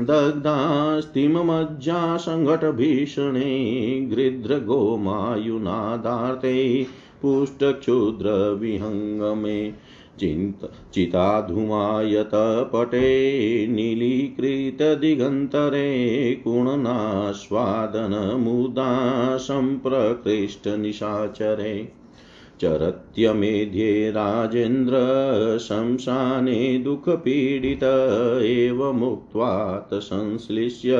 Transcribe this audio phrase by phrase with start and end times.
[0.00, 6.86] दग्धास्तिमज्जा सङ्घटभीषणे गृध्रगोमायुनादार्ते
[7.22, 9.72] पुष्टक्षुद्रविहङ्गमे
[10.22, 11.66] चिन्त चिताधुमायतपटे
[13.66, 15.90] नीलीकृतदिगन्तरे
[16.44, 21.92] कुणनास्वादनमुदा सम्प्रकृष्टनिशाचरे
[22.60, 24.96] चरत्यमेध्ये राजेन्द्र
[25.60, 27.84] शंसाने दुःखपीडित
[28.42, 30.96] एव मुक्त्वात् संश्लिष्य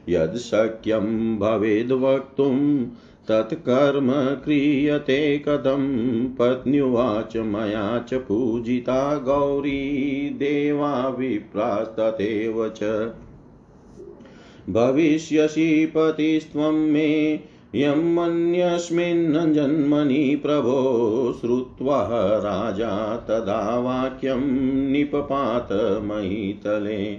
[0.09, 2.87] यद् भवेद्वक्तुं
[3.29, 5.85] तत्कर्म क्रियते कथं
[6.25, 12.83] पत्न्युवाच मया च पूजिता गौरी देवा विप्रास्तथैव च।
[14.71, 17.41] भविष्यसि पतिस्त्वं मे
[17.75, 24.41] यमन्यस्मिन् जन्मनि प्रभो, श्रुत्वा राजा तदा वाक्यं
[24.91, 25.69] निपपात
[26.05, 27.19] मयितले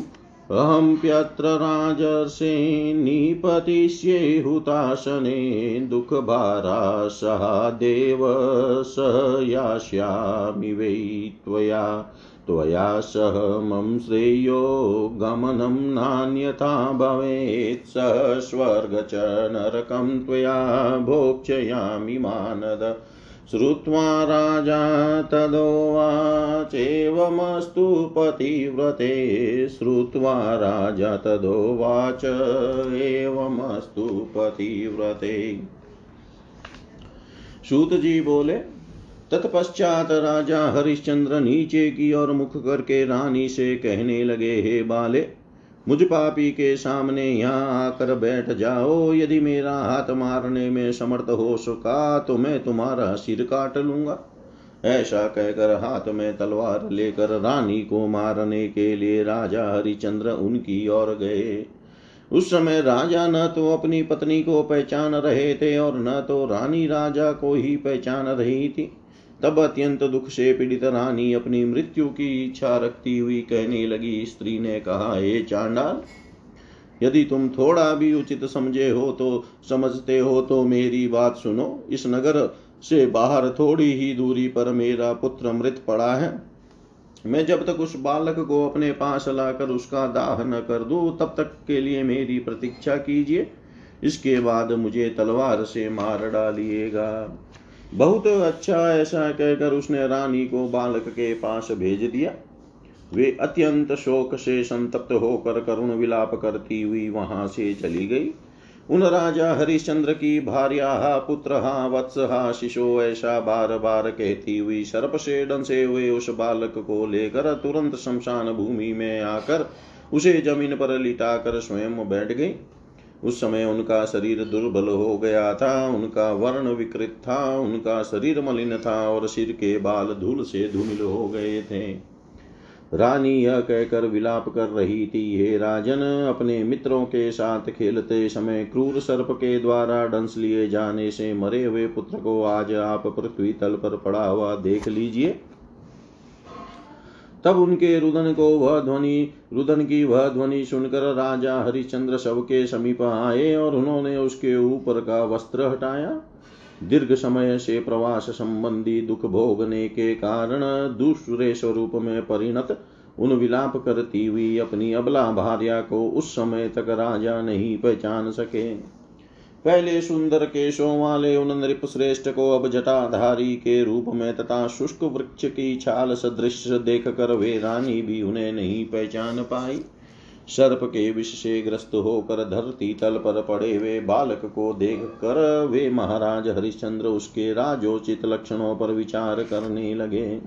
[0.51, 8.19] अहम्प्यत्र राजर्षे निपतिष्ये हुताशने दुःखभारा सहादेव
[8.83, 8.97] स
[9.49, 12.13] यास्यामि वै त्वया।
[12.47, 14.63] त्वया सह मम श्रेयो
[15.17, 17.95] गमनं नान्यथा भवेत् स
[18.51, 19.15] स्वर्ग च
[19.53, 22.97] नरकं त्वया भोक्ष्यामि मानद।
[23.51, 32.25] श्रुत्वा राजा तदोवाचेवमस्तु पतिव्रते। श्रुत्वा राजा तदोवाच
[33.03, 35.61] एवमस्तु पतिव्रते।
[37.69, 38.61] सूत जी बोले,
[39.31, 45.46] तत्पश्चात राजा हरिश्चंद्र नीचे की ओर मुख करके रानी से कहने लगे, हे बाले
[45.89, 51.57] मुझ पापी के सामने यहाँ आकर बैठ जाओ। यदि मेरा हाथ मारने में समर्थ हो
[51.57, 54.19] सका तो मैं तुम्हारा सिर काट लूँगा।
[54.85, 61.15] ऐसा कहकर हाथ में तलवार लेकर रानी को मारने के लिए राजा हरिचंद्र उनकी ओर
[61.15, 61.65] गए।
[62.31, 66.87] उस समय राजा न तो अपनी पत्नी को पहचान रहे थे और न तो रानी
[66.87, 68.91] राजा को ही पहचान रही थी।
[69.41, 74.59] तब अत्यंत दुख से पीड़ित रानी अपनी मृत्यु की इच्छा रखती हुई कहने लगी, स्त्री
[74.59, 76.03] ने कहा, हे चांडाल,
[77.03, 82.07] यदि तुम थोड़ा भी उचित समझे हो तो समझते हो तो मेरी बात सुनो। इस
[82.07, 86.31] नगर से बाहर थोड़ी ही दूरी पर मेरा पुत्र मृत पड़ा है।
[87.27, 91.35] मैं जब तक उस बालक को अपने पास लाकर उसका दाह न कर दूँ, तब
[91.37, 93.51] तक के लिए मेरी प्रतीक्षा कीजिए।
[94.05, 97.39] इसके बाद मुझे तलवार से मार डालिएगा।
[97.95, 102.33] बहुत अच्छा ऐसा कहकर उसने रानी को बालक के पास भेज दिया।
[103.15, 108.31] वे अत्यंत शोक से संतप्त होकर करुण विलाप करती हुई वहाँ से चली गई।
[108.91, 114.59] उन राजा हरिश्चंद्र की भार्या, हा पुत्र, हा वत्स, हा शिशो ऐसा बार बार कहती
[114.59, 119.69] हुई सर्प से डंसे हुए उस बालक को लेकर तुरंत शमशान भूमि में आकर
[120.13, 122.55] उसे ज़मीन पर लिटाकर स्वयं बैठ गई।
[123.25, 128.77] उस समय उनका शरीर दुर्बल हो गया था, उनका वर्ण विकृत था, उनका शरीर मलिन
[128.77, 132.17] था और सिर के बाल धूल से धूमिल हो गए थे।
[132.95, 138.65] रानी यह कहकर विलाप कर रही थी, हे राजन, अपने मित्रों के साथ खेलते समय
[138.65, 143.53] क्रूर सर्प के द्वारा डंस लिए जाने से मरे हुए पुत्र को आज आप पृथ्वी
[143.53, 145.41] तल पर पड़ा हुआ देख लीजिए।
[147.45, 152.67] तब उनके रुदन को वह ध्वनि, रुदन की वह ध्वनि सुनकर राजा हरिश्चंद्र शव के
[152.67, 156.21] समीप आए और उन्होंने उसके ऊपर का वस्त्र हटाया।
[156.83, 160.61] दीर्घ समय से प्रवास संबंधी दुख भोगने के कारण
[160.97, 162.77] दूसरे स्वरूप में परिणत
[163.19, 168.96] उन विलाप करती हुई अपनी अबला भार्या को उस समय तक राजा नहीं पहचान सके।
[169.67, 175.03] पहले सुंदर केशों वाले उन नृप श्रेष्ठ को अब जटाधारी के रूप में तथा शुष्क
[175.03, 179.81] वृक्ष की छाल सदृश देख कर वे रानी भी उन्हें नहीं पहचान पाई।
[180.49, 185.67] सर्प के विष से ग्रस्त होकर धरती तल पर पड़े हुए बालक को देख कर
[185.71, 190.41] वे महाराज हरिश्चंद्र उसके राजोचित लक्षणों पर विचार करने लगे।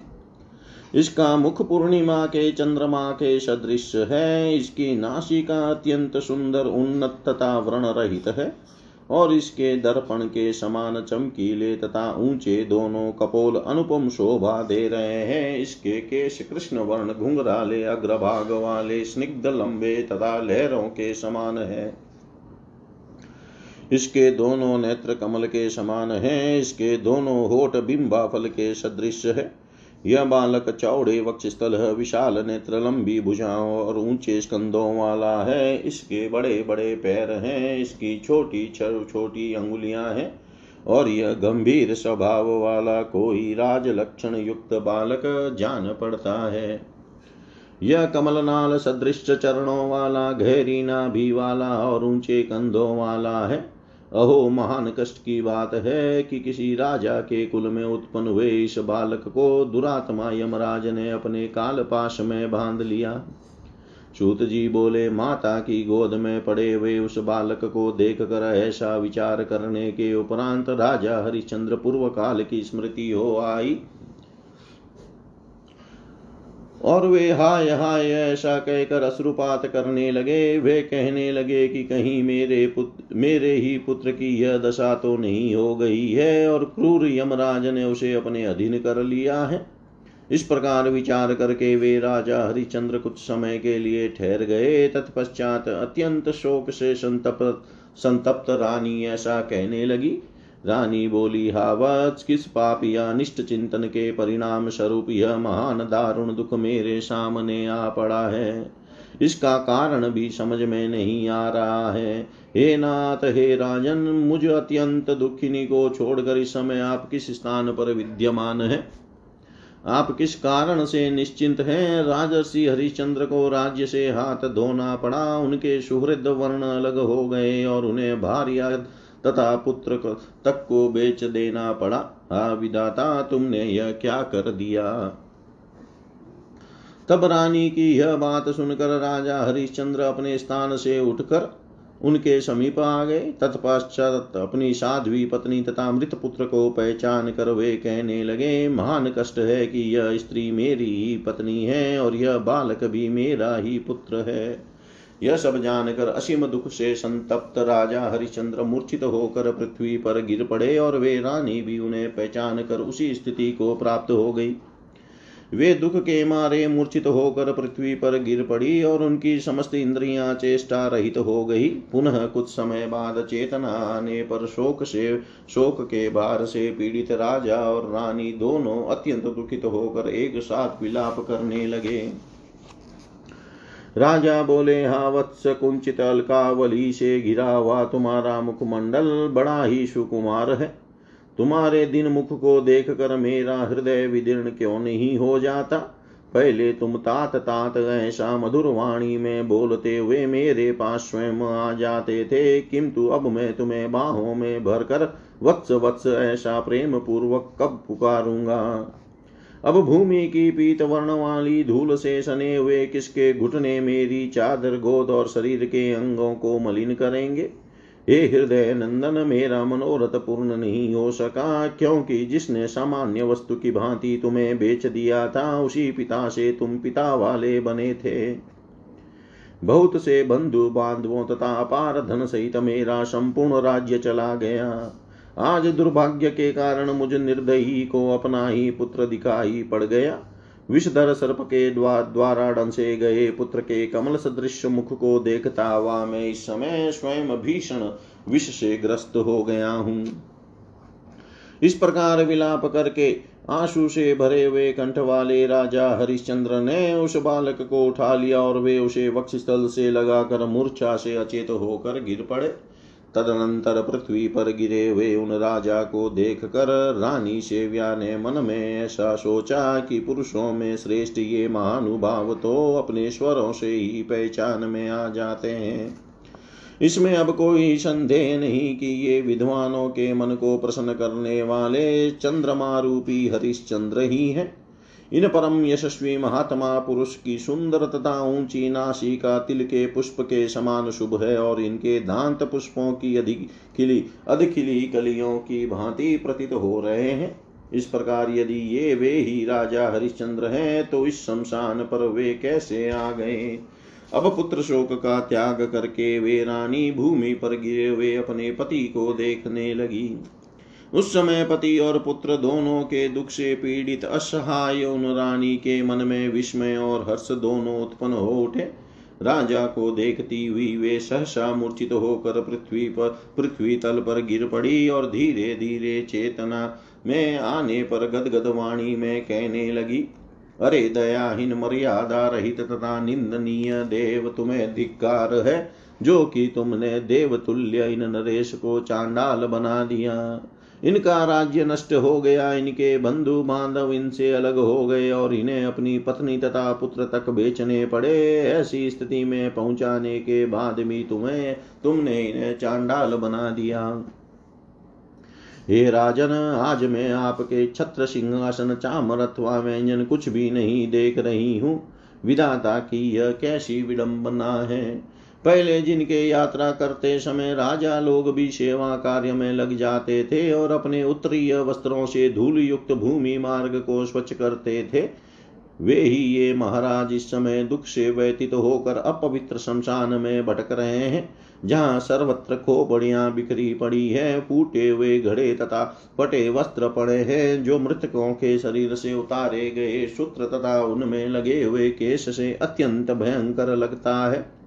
[0.95, 7.85] इसका मुख पूर्णिमा के चंद्रमा के सदृश है, इसकी नासिका अत्यंत सुंदर, उन्नत तथा व्रण
[7.85, 8.69] रहित है।
[9.09, 15.57] और इसके दर्पण के समान चमकीले तथा ऊँचे दोनों कपोल अनुपम शोभा दे रहे हैं।
[15.57, 21.97] इसके केश कृष्ण वर्ण घुंघराले, अग्रभाग वाले, स्निग्ध, लंबे तथा लहरों के समान है।
[23.91, 29.68] इसके दोनों नेत्र कमल के समान हैं। इसके दोनों होठ बिंबाफल के सदृश है।
[30.05, 36.63] यह बालक चौड़े वक्षस्थल विशाल नेत्र लंबी भुजाओं और ऊँचे स्कंदों वाला है। इसके बड़े
[36.67, 40.31] बड़े पैर हैं, इसकी छोटी छोटी अंगुलियाँ हैं
[40.87, 45.21] और यह गंभीर स्वभाव वाला कोई राज लक्षण युक्त बालक
[45.59, 46.81] जान पड़ता है।
[47.83, 53.78] यह कमलनाल सदृश चरणों वाला, गहरी नाभि वाला और ऊँचे कंधों वाला है।
[54.13, 58.77] अहो, महान कष्ट की बात है कि किसी राजा के कुल में उत्पन्न हुए इस
[58.77, 63.23] बालक को दुरात्मा यमराज ने अपने काल पाश में बाँध लिया।
[64.19, 68.97] सूत जी बोले, माता की गोद में पड़े हुए उस बालक को देख कर ऐसा
[68.97, 73.79] विचार करने के उपरांत राजा हरिश्चंद्र पूर्व काल की स्मृति हो आई।
[76.81, 82.65] और वे हाय हाय ऐसा कहकर अश्रुपात करने लगे। वे कहने लगे कि कहीं मेरे
[82.67, 87.67] पुत्र मेरे ही पुत्र की यह दशा तो नहीं हो गई है और क्रूर यमराज
[87.67, 89.65] ने उसे अपने अधीन कर लिया है।
[90.31, 96.29] इस प्रकार विचार करके वे राजा हरिचंद्र कुछ समय के लिए ठहर गए। तत्पश्चात अत्यंत
[96.31, 97.63] शोक से संतप्त
[97.97, 100.17] संतप्त रानी ऐसा कहने लगी।
[100.65, 106.53] रानी बोली हावत किस पाप या निष्ठ चिंतन के परिणाम स्वरूप यह महान दारुण दुख
[106.53, 108.71] मेरे सामने आ पड़ा है।
[109.21, 115.11] इसका कारण भी समझ में नहीं आ रहा है। हे नाथ, हे राजन, मुझ अत्यंत
[115.11, 118.91] दुखिनी को छोड़कर इस समय आप किस स्थान पर विद्यमान है?
[119.85, 122.03] आप किस कारण से निश्चिंत हैं?
[122.03, 127.85] राजर्षि हरिश्चंद्र को राज्य से हाथ धोना पड़ा, उनके सुहृद वर्ण अलग हो गए और
[127.85, 128.85] उन्हें भार्या
[129.27, 129.97] तथा पुत्र
[130.45, 131.97] तक को बेच देना पड़ा।
[132.31, 134.91] हा विदाता तुमने यह क्या कर दिया?
[137.09, 141.59] तब रानी की यह बात सुनकर राजा हरिश्चंद्र अपने स्थान से उठकर
[142.01, 147.75] उनके समीप आ गए। तत्पश्चात अपनी साध्वी पत्नी तथा मृत पुत्र को पहचान कर वे
[147.77, 152.83] कहने लगे, महान कष्ट है कि यह स्त्री मेरी ही पत्नी है और यह बालक
[152.83, 154.68] भी मेरा ही पुत्र है।
[155.23, 160.77] यह सब जानकर असीम दुख से संतप्त राजा हरिश्चंद्र मूर्छित होकर पृथ्वी पर गिर पड़े
[160.77, 164.55] और वे रानी भी उन्हें पहचान कर उसी स्थिति को प्राप्त हो गई।
[165.53, 170.87] वे दुख के मारे मूर्छित होकर पृथ्वी पर गिर पड़ी और उनकी समस्त इंद्रियाँ चेष्टा
[170.87, 176.45] रहित हो गई। पुनः कुछ समय बाद चेतना आने पर शोक से, शोक के भार
[176.45, 182.29] से पीड़ित राजा और रानी दोनों अत्यंत दुखित होकर एक साथ विलाप करने लगे।
[183.99, 190.77] राजा बोले, हा, वत्स कुंचित अलकावली से घिरा हुआ तुम्हारा मुखमंडल बड़ा ही सुकुमार है।
[191.37, 195.77] तुम्हारे दिन मुख को देख कर मेरा हृदय विदीर्ण क्यों नहीं हो जाता?
[196.33, 202.25] पहले तुम तात तात ऐसा मधुर वाणी में बोलते हुए मेरे पास स्वयं आ जाते
[202.25, 208.91] थे। किंतु अब मैं तुम्हें बाहों में भरकर वत्स वत्स ऐसा प्रेम पूर्वक कब पुकारूँगा?
[209.65, 215.09] अब भूमि की पीत वर्ण वाली धूल से सने हुए किसके घुटने मेरी चादर, गोद
[215.09, 217.51] और शरीर के अंगों को मलिन करेंगे?
[218.09, 224.19] हे हृदय नंदन, मेरा मनोरथ पूर्ण नहीं हो सका, क्योंकि जिसने सामान्य वस्तु की भांति
[224.21, 228.37] तुम्हें बेच दिया था, उसी पिता से तुम पिता वाले बने थे।
[229.63, 234.93] बहुत से बंधु बांधवों तथा अपार धन सहित मेरा संपूर्ण राज्य चला गया।
[235.39, 240.17] आज दुर्भाग्य के कारण मुझ निर्दयी को अपना ही पुत्र दिखाई पड़ गया।
[240.69, 246.25] विषधर सर्प के द्वारा डंसे गए पुत्र के कमल सदृश मुख को देखता हुआ मैं
[246.27, 247.89] इस समय स्वयं भीषण
[248.29, 250.05] विष से ग्रस्त हो गया हूँ।
[251.61, 253.11] इस प्रकार विलाप करके
[253.49, 258.57] आँसू से भरे हुए कंठ वाले राजा हरिश्चंद्र ने उस बालक को उठा लिया और
[258.57, 262.53] वे उसे वक्षस्थल से लगाकर मूर्छा से अचेत होकर गिर पड़े।
[263.15, 268.83] तदनंतर पृथ्वी पर गिरे हुए उन राजा को देख कर रानी सेव्या ने मन में
[268.83, 274.89] ऐसा सोचा कि पुरुषों में श्रेष्ठ ये महानुभाव तो अपने स्वरों से ही पहचान में
[274.89, 275.99] आ जाते हैं।
[276.81, 282.79] इसमें अब कोई संदेह नहीं कि ये विद्वानों के मन को प्रसन्न करने वाले चंद्रमा
[282.79, 284.58] रूपी हरिश्चंद्र ही हैं।
[285.13, 290.89] इन परम यशस्वी महात्मा पुरुष की सुंदर तथा ऊँची नासिका तिल के पुष्प के समान
[290.91, 296.79] शुभ है और इनके दांत पुष्पों की अधिक खिली अधिखिली कलियों की भांति प्रतीत हो
[296.81, 297.39] रहे हैं।
[297.73, 302.89] इस प्रकार यदि ये वे ही राजा हरिश्चंद्र हैं तो इस शमशान पर वे कैसे
[302.89, 303.59] आ गए?
[304.13, 309.13] अब पुत्र शोक का त्याग करके वे रानी भूमि पर गिरे हुए अपने पति को
[309.13, 310.07] देखने लगी।
[310.93, 315.97] उस समय पति और पुत्र दोनों के दुख से पीड़ित, असहाय उन रानी के मन
[315.97, 318.71] में विस्मय और हर्ष दोनों उत्पन्न हो उठे।
[319.21, 324.89] राजा को देखती हुई वे सहसा मूर्छित होकर पृथ्वी पर, पृथ्वी तल पर गिर पड़ी
[324.89, 330.07] और धीरे धीरे चेतना में आने पर गदगद वाणी में कहने लगी,
[330.61, 335.71] अरे दयाहीन मर्यादा रहित तथा निंदनीय देव, तुम्हें धिक्कार है,
[336.01, 340.15] जो कि तुमने देवतुल्य इन नरेश को चांडाल बना दिया।
[340.83, 345.99] इनका राज्य नष्ट हो गया, इनके बंधु बांधव इनसे अलग हो गए और इन्हें अपनी
[345.99, 352.21] पत्नी तथा पुत्र तक बेचने पड़े। ऐसी स्थिति में पहुँचाने के बाद भी तुम्हें, तुमने
[352.21, 354.03] इन्हें चांडाल बना दिया।
[355.67, 361.59] हे राजन, आज मैं आपके छत्र सिंहासन चामर अथवा व्यंजन कुछ भी नहीं देख रही
[361.59, 361.93] हूँ।
[362.25, 365.18] विधाता की यह कैसी विडंबना है?
[365.45, 370.71] पहले जिनके यात्रा करते समय राजा लोग भी सेवा कार्य में लग जाते थे और
[370.71, 375.07] अपने उत्तरीय वस्त्रों से धूल युक्त भूमि मार्ग को स्वच्छ करते थे,
[375.81, 380.97] वे ही ये महाराज इस समय दुख से व्यतीत होकर अपवित्र शमशान में भटक रहे
[380.97, 381.29] हैं,
[381.65, 385.83] जहाँ सर्वत्र खोपड़ियाँ बिखरी पड़ी है, फूटे हुए घड़े तथा
[386.17, 391.63] पटे वस्त्र पड़े हैं, जो मृतकों के शरीर से उतारे गए सूत्र तथा उनमें लगे
[391.63, 394.58] हुए केश से अत्यंत भयंकर लगता है।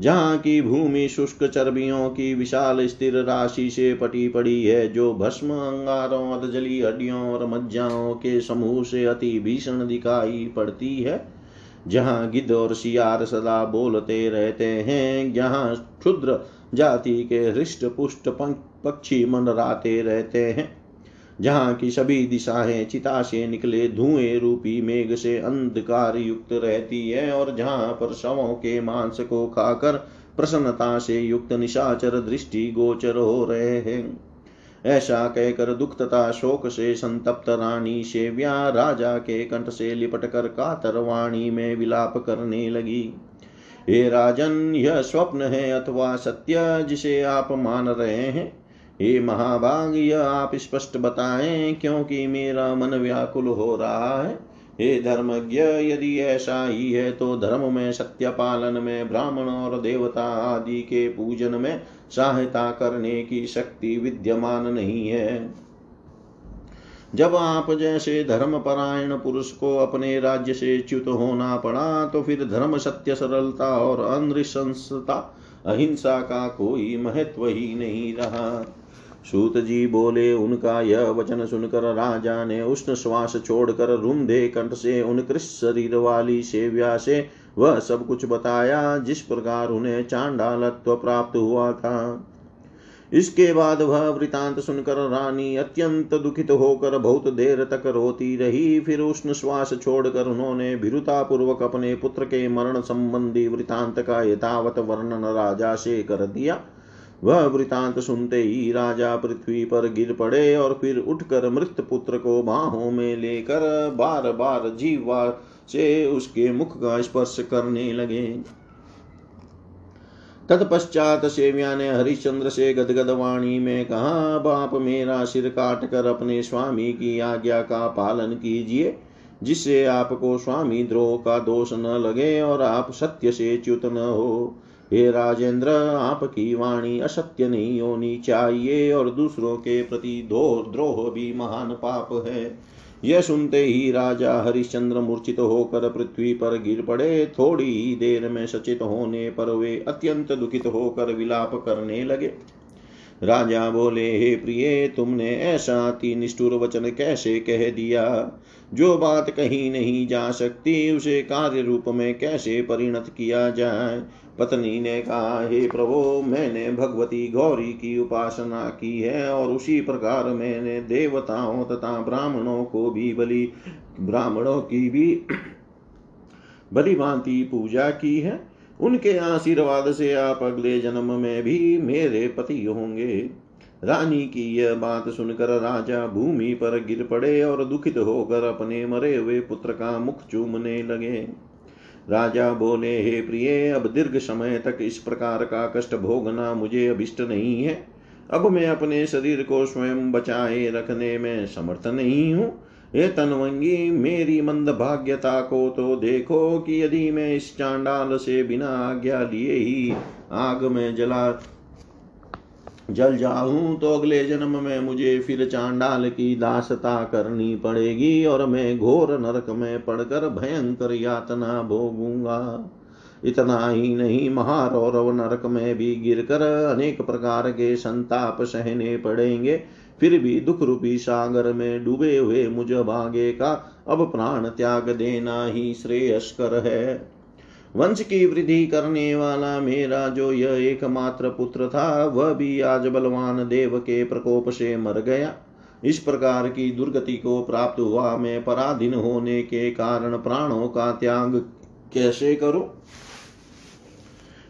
[0.00, 5.50] जहाँ की भूमि शुष्क चर्बियों की विशाल स्थिर राशि से पटी पड़ी है, जो भस्म
[5.50, 11.28] अंगारों, अधजली हड्डियों और मज्जाओं के समूह से अति भीषण दिखाई पड़ती है।
[11.88, 18.28] जहाँ गिद्ध और सियार सदा बोलते रहते हैं, जहाँ क्षुद्र जाति के हृष्ट पुष्ट
[18.84, 20.83] पक्षी मंडराते रहते हैं।
[21.40, 27.32] जहाँ की सभी दिशाएँ चिता से निकले, धुएँ रूपी मेघ से अंधकार युक्त रहती है
[27.32, 29.92] और जहाँ पर शवों के मांस को खाकर
[30.36, 34.20] प्रसन्नता से युक्त निशाचर दृष्टि गोचर हो रहे हैं।
[34.86, 40.48] ऐसा कहकर दुख तथा शोक से संतप्त रानी सेव्या राजा के कंठ से लिपट कर
[40.48, 43.14] कातर वाणी में विलाप करने लगी।
[43.88, 48.63] हे राजन, यह स्वप्न है अथवा सत्य जिसे आप मान रहे हैं?
[49.00, 54.34] हे महाभाग, यह आप स्पष्ट बताएँ, क्योंकि मेरा मन व्याकुल हो रहा है।
[54.80, 60.24] हे धर्मज्ञ, यदि ऐसा ही है तो धर्म में सत्य पालन में, ब्राह्मण और देवता
[60.24, 65.54] आदि के पूजन में सहायता करने की शक्ति विद्यमान नहीं है।
[67.14, 72.44] जब आप जैसे धर्म परायण पुरुष को अपने राज्य से च्युत होना पड़ा तो फिर
[72.44, 78.74] धर्म सत्य, सरलता और अनृशंसता अहिंसा का कोई महत्व ही नहीं रहा।
[79.30, 85.02] सूत जी बोले, उनका यह वचन सुनकर राजा ने उष्ण श्वास छोड़कर रुंधे कंठ से,
[85.02, 91.36] उन कृष शरीर वाली सेव्या से वह सब कुछ बताया, जिस प्रकार उन्हें चांडालत्व प्राप्त
[91.36, 92.26] हुआ था।
[93.14, 99.00] इसके बाद वह वृतांत सुनकर रानी अत्यंत दुखित होकर बहुत देर तक रोती रही। फिर
[99.00, 105.74] उष्ण श्वास छोड़कर उन्होंने भीरुतापूर्वक अपने पुत्र के मरण संबंधी वृतांत का यथावत वर्णन राजा
[105.74, 106.60] से कर दिया।
[107.24, 112.42] वह वृतांत सुनते ही राजा पृथ्वी पर गिर पड़े और फिर उठकर मृत पुत्र को
[112.42, 115.28] बाहों में लेकर बार बार जीवा
[115.68, 118.26] से उसके मुख का स्पर्श करने लगे।
[120.48, 126.42] तत्पश्चात सेव्या ने हरिश्चंद्र से गदगद वाणी में कहा, बाप मेरा सिर काट कर अपने
[126.42, 128.96] स्वामी की आज्ञा का पालन कीजिए,
[129.42, 134.54] जिससे आपको स्वामी द्रोह का दोष न लगे और आप सत्य से च्युत न हो।
[134.92, 141.32] हे राजेंद्र, आपकी वाणी असत्य नहीं होनी चाहिए और दूसरों के प्रति दो द्रोह भी
[141.34, 142.73] महान पाप है।
[143.04, 148.46] यह सुनते ही राजा हरिश्चंद्र मूर्छित होकर पृथ्वी पर गिर पड़े। थोड़ी ही देर में
[148.46, 152.32] सचेत होने पर वे अत्यंत दुखित होकर विलाप करने लगे।
[153.22, 158.32] राजा बोले, हे प्रिय, तुमने ऐसा अति निष्ठुर वचन कैसे कह दिया?
[158.74, 164.02] जो बात कही नहीं जा सकती, उसे कार्य रूप में कैसे परिणत किया जाए?
[164.38, 170.24] पत्नी ने कहा, हे प्रभु, मैंने भगवती गौरी की उपासना की है और उसी प्रकार
[170.24, 173.52] मैंने देवताओं तथा ब्राह्मणों को भी बलि,
[174.00, 175.20] ब्राह्मणों की भी
[176.72, 182.64] बलि भांति पूजा की है। उनके आशीर्वाद से आप अगले जन्म में भी मेरे पति
[182.64, 183.30] होंगे।
[183.84, 189.16] रानी की यह बात सुनकर राजा भूमि पर गिर पड़े और दुखित होकर अपने मरे
[189.16, 191.28] हुए पुत्र का मुख चूमने लगे।
[192.10, 197.20] राजा बोले, हे प्रिय, अब दीर्घ समय तक इस प्रकार का कष्ट भोगना मुझे अभिष्ट
[197.20, 197.86] नहीं है।
[198.30, 202.62] अब मैं अपने शरीर को स्वयं बचाए रखने में समर्थ नहीं हूँ।
[202.94, 208.68] हे तनवंगी, मेरी मंद भाग्यता को तो देखो कि यदि मैं इस चांडाल से बिना
[208.80, 209.92] आज्ञा लिए ही
[210.32, 211.30] आग में जला,
[212.90, 218.78] जल जाऊँ तो अगले जन्म में मुझे फिर चांडाल की दासता करनी पड़ेगी और मैं
[218.78, 222.70] घोर नरक में पड़कर भयंकर यातना भोगूँगा।
[223.24, 229.62] इतना ही नहीं महारौरव नरक में भी गिरकर अनेक प्रकार के संताप सहने पड़ेंगे।
[230.00, 235.46] फिर भी दुख रूपी सागर में डूबे हुए मुझ भागे का अब प्राण त्याग देना
[235.46, 237.08] ही श्रेयस्कर है।
[237.76, 243.48] वंश की वृद्धि करने वाला मेरा जो यह एकमात्र पुत्र था, वह भी आज बलवान
[243.48, 245.34] देव के प्रकोप से मर गया।
[245.84, 251.36] इस प्रकार की दुर्गति को प्राप्त हुआ मैं पराधीन होने के कारण प्राणों का त्याग
[251.94, 252.82] कैसे करूँ?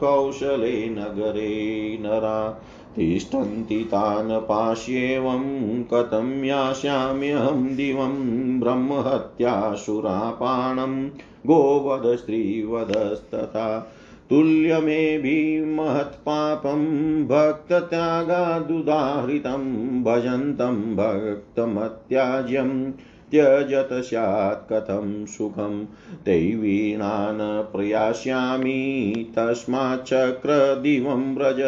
[0.00, 2.62] कौशले नगरे नरा।
[2.96, 5.44] तिष्ठन्ति तान् पाश्येवं
[5.92, 8.14] कथं यास्याम्यहं दिवं
[8.60, 10.94] ब्रह्महत्यासुरापाणं
[11.46, 13.66] गोवधस्त्रीवधस्तथा
[14.30, 16.82] तुल्यमेभिमहत्पापं
[17.26, 19.62] भक्तत्यागादुदाहृतं
[20.02, 22.70] भजन्तं भक्तमत्याज्यं
[23.30, 25.84] त्यजत स्यात् कथं सुखं
[26.24, 31.60] दैवीणान् प्रयास्यामि तस्माच्चक्रदिवं व्रज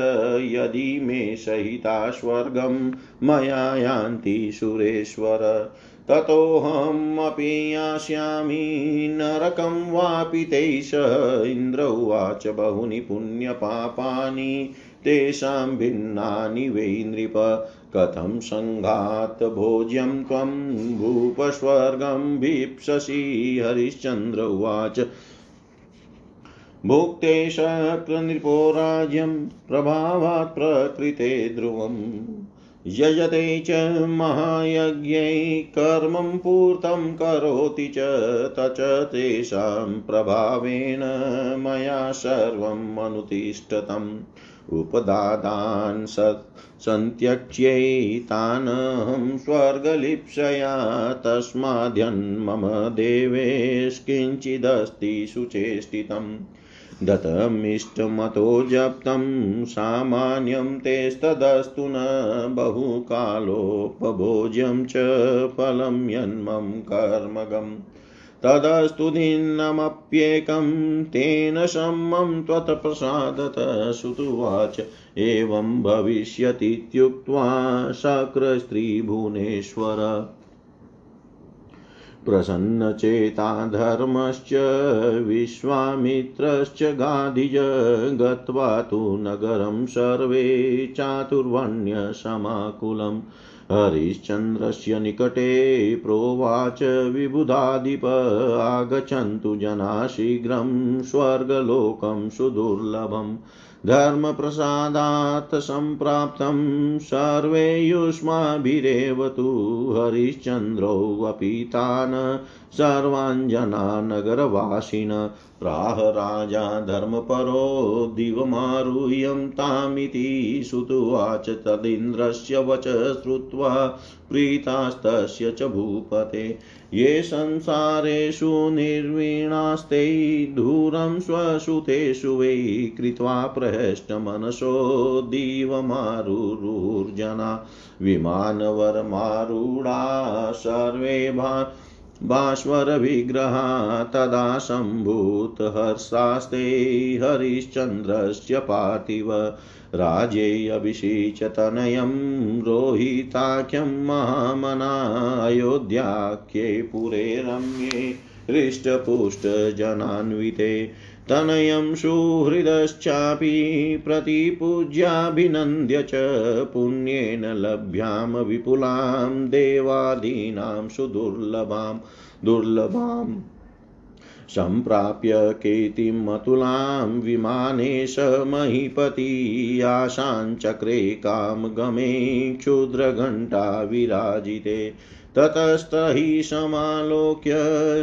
[0.53, 2.91] यदि मे सहिता स्वर्गं
[3.23, 5.73] मया यान्ति सुरेश्वर।
[6.09, 10.91] ततोऽहमपि यास्यामि नरकं वापि तैष
[11.47, 14.71] इन्द्र उवाच बहूनि पुण्यपापानि
[15.05, 17.33] तेषां भिन्नानि वै नृप।
[17.97, 25.01] कथं सङ्घात् भोज्यं त्वं भूपस्वर्गं भीप्ससि हरिश्चन्द्र उवाच।
[26.87, 32.45] भुक्ते शक्रनृपो राज्यं प्रभावात् प्रकृते ध्रुवम्
[32.87, 33.71] यजते च
[34.09, 37.99] महायज्ञै कर्मं पूर्तं करोति च
[38.59, 38.81] तच
[39.13, 41.01] तेषां प्रभावेन
[41.59, 44.21] मया सर्वम् अनुतिष्ठतम्।
[44.71, 46.07] उपदादान्
[46.81, 61.95] सन्त्यक्ष्यै तानहं स्वर्गलिप्सया तस्माद्यन्मम देवेश्किञ्चिदस्ति सुचेष्टितम्। दत्तमिष्टमतो जप्तं सामान्यं तेस्तदस्तु न
[62.57, 64.93] बहुकालोपभोज्यं च
[65.49, 67.79] फलं यन्मं कर्मगम्।
[68.47, 74.81] तदस्तु दिनमप्येकं तेन सम्मं त्वत्प्रसादत श्रुतुवाच
[75.19, 80.29] एवं भविष्यतीत्युक्त्वा शक्रस्त्रीभुवनेश्वर।
[82.27, 84.51] प्रसन्नचेता धर्मश्च
[85.27, 93.23] विश्वामित्रश्च गाधिज, गत्वा तु नगरं सर्वे चातुर्वण्यसमाकुलम्।
[93.73, 95.51] हरिश्चन्द्रस्य निकटे
[95.97, 96.83] प्रोवाच
[97.15, 98.05] विबुधाधिप
[98.61, 103.37] आगच्छन्तु जना शीघ्रं स्वर्गलोकं सुदुर्लभम्
[103.87, 106.59] धर्मप्रसादात् सम्प्राप्तं
[106.99, 109.49] सर्वे युष्माभिरेव तु
[109.97, 112.15] हरिश्चन्द्रोऽपि तान्
[112.77, 115.11] सर्वाञ्जना नगरवासिन
[115.63, 123.99] प्राह राजा धर्मपरो दिवमारुह्यं तामिति सुतुवाच तदिन्द्रस्य वच श्रुत्वा
[124.31, 126.59] प्रीतास्तस्य च भूपते।
[126.95, 137.67] ये संसारेषु निर्वीणास्ते धूरं स्वसुतेषु वै कृत्वा प्रहष्टमनसो दिवमारुरुर्जना।
[138.03, 141.77] विमानवरमारूढा सर्वे भा
[142.23, 149.57] भास्वरविग्रहा तदा सम्भूतहर्षास्ते हरिश्चन्द्रस्य पार्थिव।
[149.95, 150.69] राज्ये
[151.49, 158.19] तनयं रोहिताख्यं महामनायोध्याख्ये पुरे रम्ये
[158.51, 160.91] हृष्टपुष्टजनान्विते।
[161.29, 166.11] तनयं सुहृदश्चापि प्रतिपूज्याभिनन्द्य च
[166.73, 171.99] पुण्येन लभ्यां विपुलां देवादीनां सुदुर्लभां
[172.45, 173.37] दुर्लभाम्
[174.49, 178.17] सम्प्राप्य कीर्तिमतुलां विमानेश
[178.47, 184.95] महीपति आशाञ्चक्रे क्षुद्रघण्टा विराजिते।
[185.37, 187.55] ततस्त हि समालोक्य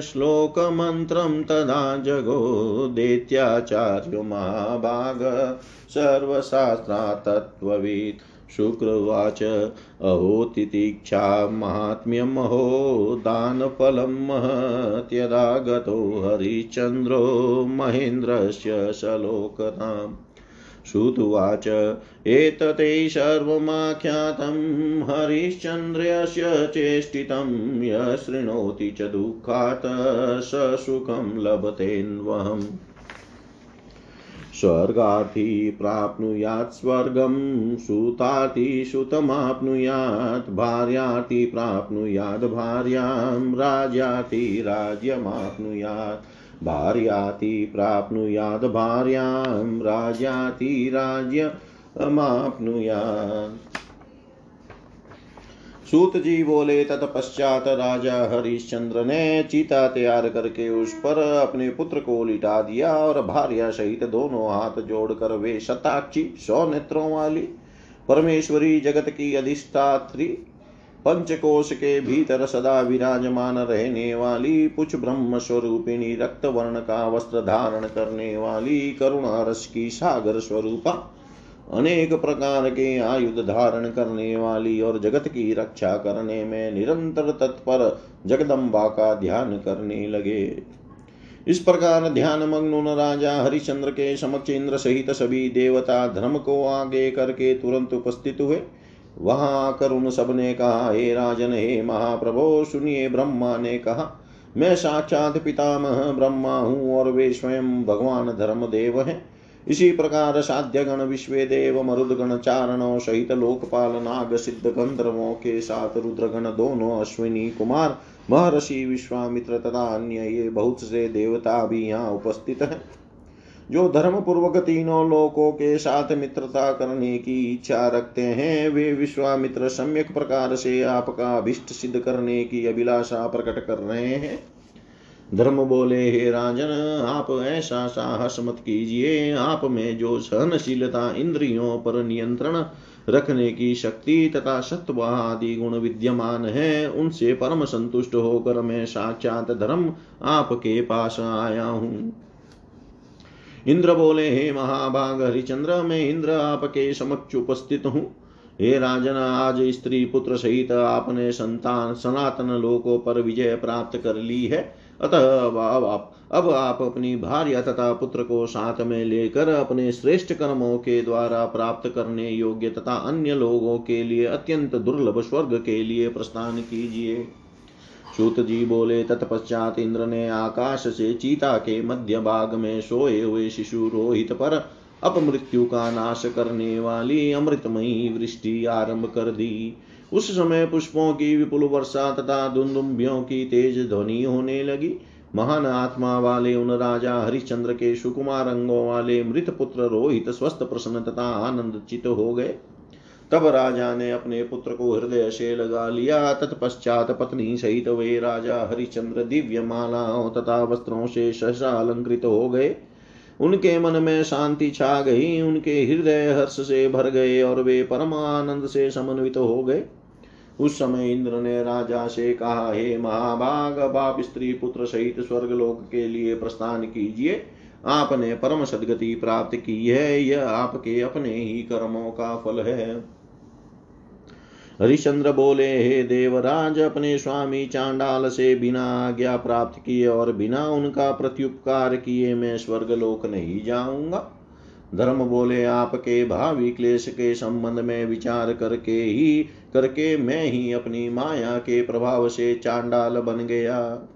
[0.01, 2.37] श्लोकमन्त्रं तदा जगो
[2.95, 5.19] दैत्याचार्यो महाभाग
[5.95, 8.23] सर्वशास्त्रातत्त्ववित्
[8.55, 12.65] शुक्रवाच अहो तितीक्षा महात्म्यमहो
[13.25, 17.19] दानफलं महत्यदा गतो हरिश्चन्द्रो
[17.75, 20.15] महेन्द्रस्य सलोकताम्
[20.91, 21.67] श्रुतुवाच,
[22.27, 24.55] एतते सर्वमाख्यातं
[25.03, 29.81] हरिश्चन्द्रस्य चेष्टितं, य शृणोति च दुःखात्
[30.43, 32.63] स सुखं लभतेन्वहम्।
[34.53, 40.49] स्वर्गार्थी प्राप्नुयात् स्वर्गं, सुताति सुतमाप्नुयात्
[41.45, 51.79] प्राप्नुयात् भार्यां राज्याति राज्यमाप्नुयात् भार्याति प्राप्नुयात् भार्यां राज्याति राज्यमाप्नुयात्
[55.91, 62.23] सूत जी बोले तत्पश्चात राजा हरिश्चंद्र ने चीता तैयार करके उस पर अपने पुत्र को
[62.23, 67.47] लिटा दिया और भार्या सहित दोनों हाथ जोड़कर वे शताक्षी सौ नेत्रों वाली
[68.07, 70.37] परमेश्वरी जगत की अधिष्ठात्री
[71.05, 77.85] पंचकोश के भीतर सदा विराजमान रहने वाली, पुछ ब्रह्म स्वरूपिणी रक्त वर्ण का वस्त्र धारण
[77.85, 81.15] करने वाली करुणा रस की सागर स्वरूपा।
[81.73, 88.01] अनेक प्रकार के आयुध धारण करने वाली और जगत की रक्षा करने में निरंतर तत्पर
[88.25, 90.61] जगदम्बा का ध्यान करने लगे।
[91.47, 97.11] इस प्रकार ध्यान मग्न राजा हरिचंद्र के समक्ष इंद्र सहित सभी देवता धर्म को आगे
[97.11, 98.61] करके तुरंत उपस्थित हुए।
[99.21, 104.19] वहाँ आकर उन सबने कहा, हे राजन, हे महाप्रभो, सुनिए ब्रह्मा ने कहा,
[104.57, 109.29] मैं साक्षात पितामह, ब्रह्मा हूँ और वे स्वयं भगवान धर्म देव हैं।
[109.67, 115.97] इसी प्रकार साध्य गण विश्व देव मरुदगण, चारणों सहित लोकपाल, नाग, सिद्ध गंधर्वों के साथ
[115.97, 117.97] रुद्रगण, दोनों अश्विनी कुमार,
[118.29, 122.81] महर्षि विश्वामित्र तथा अन्य, ये बहुत से देवता भी यहाँ उपस्थित हैं।
[123.71, 129.67] जो धर्म पूर्वक तीनों लोकों के साथ मित्रता करने की इच्छा रखते हैं, वे विश्वामित्र
[129.67, 134.43] सम्यक प्रकार से आपका अभिष्ट सिद्ध करने की अभिलाषा प्रकट कर रहे हैं।
[135.35, 142.03] धर्म बोले, हे राजन, आप ऐसा साहस मत कीजिए। आप में जो सहनशीलता इंद्रियों पर
[142.03, 142.65] नियंत्रण
[143.09, 149.51] रखने की शक्ति तथा सत्व आदि गुण विद्यमान है, उनसे परम संतुष्ट होकर मैं साक्षात
[149.51, 149.93] धर्म
[150.23, 152.28] आपके पास आया हूँ।
[153.69, 158.15] इंद्र बोले, हे महाभाग, हरिचंद्र, मैं इंद्र आपके समक्ष उपस्थित हूँ।
[158.61, 164.45] हे राजन, आज स्त्री पुत्र सहित आपने संतान, सनातन लोकों पर विजय प्राप्त कर ली
[164.45, 169.91] है। अतः अब आप अब आप अपनी भार्य तथा पुत्र को साथ में लेकर अपने
[169.91, 175.63] श्रेष्ठ कर्मों के द्वारा प्राप्त करने योग्य तथा अन्य लोगों के लिए अत्यंत दुर्लभ स्वर्ग
[175.65, 177.27] के लिए प्रस्थान कीजिए।
[178.19, 183.49] सूत जी बोले तत्पश्चात इंद्र ने आकाश से चीता के मध्य भाग में सोए हुए
[183.49, 184.53] शिशु रोहित पर
[185.03, 189.77] अपमृत्यु का नाश करने वाली अमृतमयी वृष्टि आरंभ कर दी।
[190.13, 194.93] उस समय पुष्पों की विपुल वर्षा तथा दुन्दुम्बियों की तेज ध्वनि होने लगी।
[195.35, 201.01] महान आत्मा वाले उन राजा हरिश्चंद्र के सुकुमार अंगों वाले मृत पुत्र रोहित स्वस्थ प्रसन्न
[201.01, 202.55] तथा आनंद चित हो गए।
[203.31, 208.61] तब राजा ने अपने पुत्र को हृदय से लगा लिया। तत्पश्चात पत्नी सहित वे राजा
[208.61, 212.75] हरिचंद्र दिव्य मालाओं तथा वस्त्रों से सहसा अलंकृत हो गए।
[213.41, 218.13] उनके मन में शांति छा गई, उनके हृदय हर्ष से भर गए और वे परम
[218.13, 219.83] आनंद से समन्वित हो गए।
[220.59, 225.89] उस समय इंद्र ने राजा से कहा, हे महाभाग, अब आप स्त्री पुत्र सहित स्वर्गलोक
[225.91, 227.43] के लिए प्रस्थान कीजिए।
[227.85, 233.18] आपने परम सदगति प्राप्त की है, यह आपके अपने ही कर्मों का फल है।
[234.81, 241.11] हरिश्चंद्र बोले, हे देवराज, अपने स्वामी चांडाल से बिना आज्ञा प्राप्त किए और बिना उनका
[241.11, 244.31] प्रत्युपकार किए मैं स्वर्गलोक नहीं जाऊँगा।
[244.95, 251.09] धर्म बोले, आपके भावी क्लेश के संबंध में विचार करके ही, करके मैं ही अपनी
[251.09, 254.07] माया के प्रभाव से चांडाल बन गया।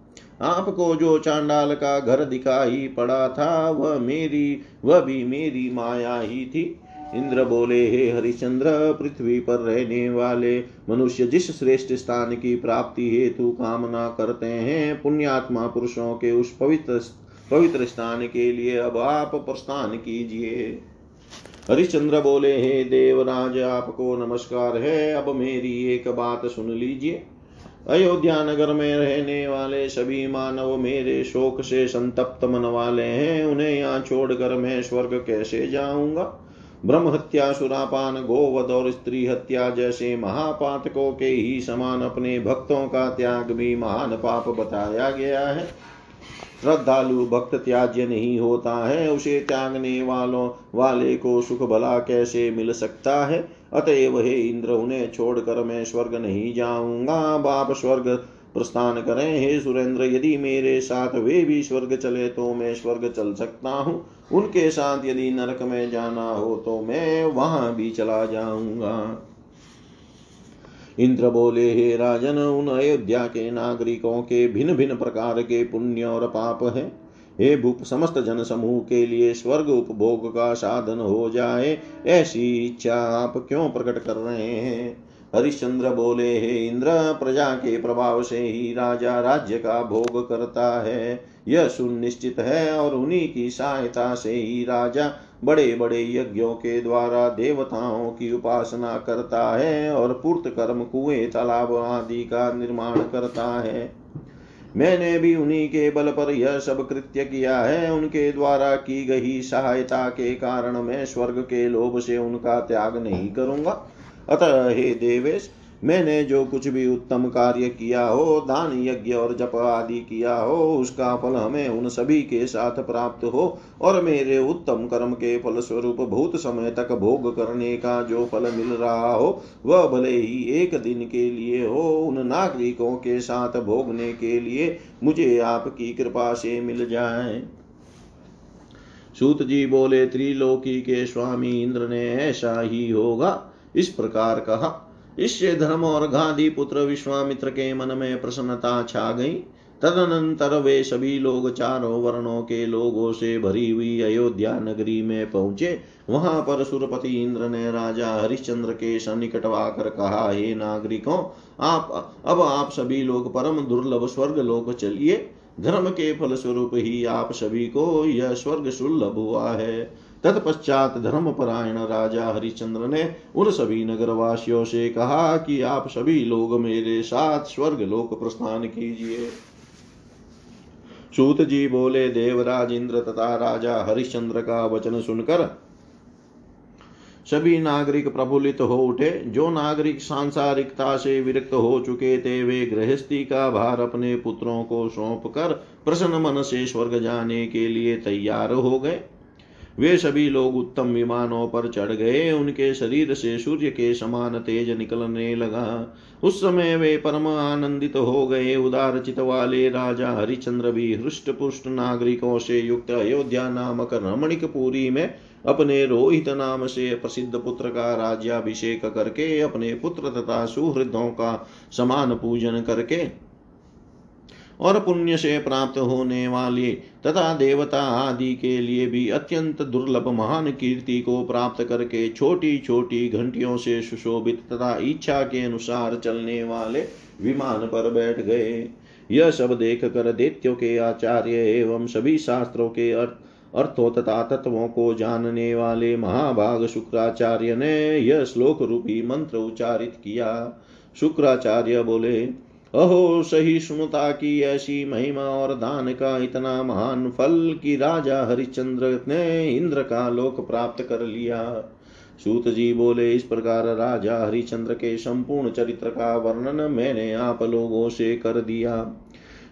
[0.42, 6.46] आपको जो चांडाल का घर दिखाई पड़ा था, वह मेरी, वह भी मेरी माया ही
[6.46, 6.80] थी।
[7.16, 10.60] इंद्र बोले, हे हरिचंद्र पृथ्वी पर रहने वाले
[10.90, 17.02] मनुष्य जिस श्रेष्ठ स्थान की प्राप्ति हेतु कामना करते हैं, पुण्यात्मा पुरुषों के उस पवित्र
[17.52, 20.82] पवित्र स्थान के लिए अब आप प्रस्थान कीजिए।
[21.70, 27.24] हरिश्चंद्र बोले, हे देवराज, आपको नमस्कार है, अब मेरी एक बात सुन लीजिए।
[27.90, 33.76] अयोध्या नगर में रहने वाले सभी मानव मेरे शोक से संतप्त मन वाले हैं, उन्हें
[33.76, 36.43] यहाँ छोड़कर मैं स्वर्ग कैसे जाऊँगा?
[36.86, 43.10] ब्रह्म हत्या सुरापान गोवध और स्त्री हत्या जैसे महापातकों के ही समान अपने भक्तों का
[43.10, 45.66] त्याग भी महान पाप बताया गया है।
[46.62, 52.74] श्रद्धालु भक्त त्याज्य नहीं होता है, उसे त्यागने वालों, वाले को सुख भला कैसे मिल
[52.74, 53.48] सकता है?
[53.74, 58.08] अतएव हे इंद्र, उन्हें छोड़कर मैं स्वर्ग नहीं जाऊँगा। बाप स्वर्ग
[58.54, 63.34] प्रस्थान करें। हे सुरेंद्र, यदि मेरे साथ वे भी स्वर्ग चले तो मैं स्वर्ग चल
[63.34, 69.28] सकता हूँ। उनके साथ यदि नरक में जाना हो तो मैं वहाँ भी चला जाऊँगा।
[71.00, 76.28] इंद्र बोले, हे राजन, उन अयोध्या के नागरिकों के भिन्न भिन्न प्रकार के पुण्य और
[76.28, 77.04] पाप हैं।
[77.40, 82.96] हे भूप, समस्त जन समूह के लिए स्वर्ग उपभोग का साधन हो जाए। ऐसी इच्छा
[82.96, 85.13] आप क्यों प्रकट कर रहे हैं?
[85.36, 91.26] हरिश्चंद्र बोले, हे इंद्र, प्रजा के प्रभाव से ही राजा राज्य का भोग करता है।
[91.48, 95.14] यह सुनिश्चित है और उन्हीं की सहायता से ही राजा
[95.44, 101.76] बड़े बड़े यज्ञों के द्वारा देवताओं की उपासना करता है और पूर्त कर्म, कुएँ, तालाब
[101.76, 103.96] आदि का निर्माण करता है।
[104.78, 109.42] मैंने भी उन्हीं के बल पर यह सब कृत्य किया है। उनके द्वारा की गई
[109.42, 113.90] सहायता के कारण मैं स्वर्ग के लोभ से उनका त्याग नहीं करूँगा।
[114.30, 115.50] अतः हे देवेश,
[115.84, 120.78] मैंने जो कुछ भी उत्तम कार्य किया हो, दान यज्ञ और जप आदि किया हो,
[120.78, 125.60] उसका फल हमें उन सभी के साथ प्राप्त हो और मेरे उत्तम कर्म के फल
[125.60, 130.44] स्वरूप बहुत समय तक भोग करने का जो फल मिल रहा हो, वह भले ही
[130.44, 136.34] एक दिन के लिए हो, उन नागरिकों के साथ भोगने के लिए मुझे आपकी कृपा
[136.34, 137.44] से मिल जाए।
[139.20, 145.56] सूत जी बोले, त्रिलोकी के स्वामी इंद्र ने ऐसा ही होगा। इस प्रकार कहा। इससे
[145.56, 149.44] धर्म और गांधी पुत्र विश्वामित्र के मन में प्रसन्नता छा गई।
[149.82, 155.80] तदनंतर वे सभी लोग चारों वर्णों के लोगों से भरी हुई अयोध्या नगरी में पहुँचे।
[156.10, 162.42] वहाँ पर सुरपति इंद्र ने राजा हरिश्चंद्र के सन्निकट आकर कहा, हे नागरिकों, आप, अब
[162.42, 167.68] आप सभी लोग परम दुर्लभ स्वर्ग लोक चलिए। धर्म के फल स्वरूप ही आप सभी
[167.68, 169.94] को यह स्वर्ग सुलभ हुआ है।
[170.24, 177.02] तत्पश्चात धर्मपरायण राजा हरिश्चंद्र ने उन सभी नगरवासियों से कहा कि आप सभी लोग मेरे
[177.04, 179.30] साथ स्वर्ग लोक प्रस्थान कीजिए।
[181.16, 185.64] सूत जी बोले, देवराज इंद्र तथा राजा हरिश्चंद्र का वचन सुनकर
[187.32, 193.26] सभी नागरिक प्रफुल्लित हो उठे। जो नागरिक सांसारिकता से विरक्त हो चुके थे, वे गृहस्थी
[193.26, 195.54] का भार अपने पुत्रों को सौंप कर
[195.86, 199.02] प्रसन्न मन से स्वर्ग जाने के लिए तैयार हो गए।
[199.80, 204.70] वे सभी लोग उत्तम विमानों पर चढ़ गए। उनके शरीर से सूर्य के समान तेज
[204.70, 210.94] निकलने लगा। उस समय वे परम आनंदित हो गए। उदार चित वाले राजा हरिचंद्र भी
[210.94, 215.14] हृष्ट पुष्ट नागरिकों से युक्त अयोध्या नामक रमणिक पुरी में
[215.46, 221.48] अपने रोहित नाम से प्रसिद्ध पुत्र का राज्याभिषेक करके, अपने पुत्र तथा सुहृदों का
[221.78, 223.06] समान पूजन करके
[224.60, 226.72] और पुण्य से प्राप्त होने वाले
[227.08, 233.10] तथा देवता आदि के लिए भी अत्यंत दुर्लभ महान कीर्ति को प्राप्त करके छोटी छोटी
[233.10, 236.82] घंटियों से सुशोभित तथा इच्छा के अनुसार चलने वाले
[237.22, 238.70] विमान पर बैठ गए।
[239.12, 244.68] यह सब देख कर दैत्यों के आचार्य एवं सभी शास्त्रों के अर्थ अर्थों तथा तत्वों
[244.68, 250.62] को जानने वाले महाभाग शुक्राचार्य ने यह श्लोक रूपी मंत्र उच्चारित किया।
[251.00, 252.26] शुक्राचार्य बोले
[252.76, 259.50] अहो सहिष्णुता की ऐसी महिमा और दान का इतना महान फल कि राजा हरिश्चंद्र ने
[259.58, 261.70] इंद्र का लोक प्राप्त कर लिया।
[262.24, 267.90] सूत जी बोले, इस प्रकार राजा हरिश्चंद्र के संपूर्ण चरित्र का वर्णन मैंने आप लोगों
[267.90, 268.96] से कर दिया।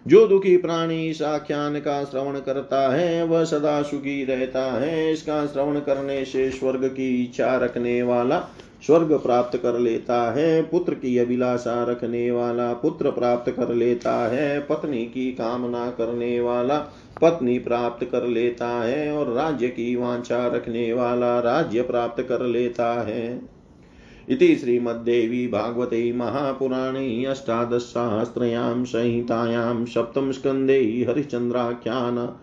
[0.06, 5.46] जो दुखी प्राणी इस आख्यान का श्रवण करता है, वह सदा सुखी रहता है। इसका
[5.46, 8.48] श्रवण करने से स्वर्ग की इच्छा रखने वाला
[8.86, 14.60] स्वर्ग प्राप्त कर लेता है, पुत्र की अभिलाषा रखने वाला, पुत्र प्राप्त कर लेता है,
[14.60, 16.78] पत्नी की कामना करने वाला,
[17.22, 23.02] पत्नी प्राप्त कर लेता है और राज्य की वांछा रखने वाला राज्य प्राप्त कर लेता
[23.02, 23.40] है।
[24.28, 32.38] इति श्रीमद्देवी भागवते महापुराणे अष्टादशसहस्रयां संहितायां सप्तमस्कन्धे हरिश्चन्द्राख्यान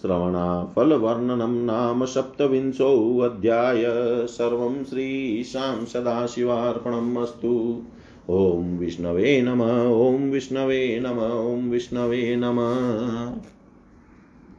[0.00, 3.84] श्रवणाफलवर्णनं नाम सप्तविंशोऽध्याय
[4.26, 7.82] सर्वं श्रीशां सदाशिवार्पणम् अस्तु।
[8.28, 9.62] ॐ विष्णवे नम,
[9.92, 13.61] ॐ विष्णवे नम, ॐ विष्णवे नमः।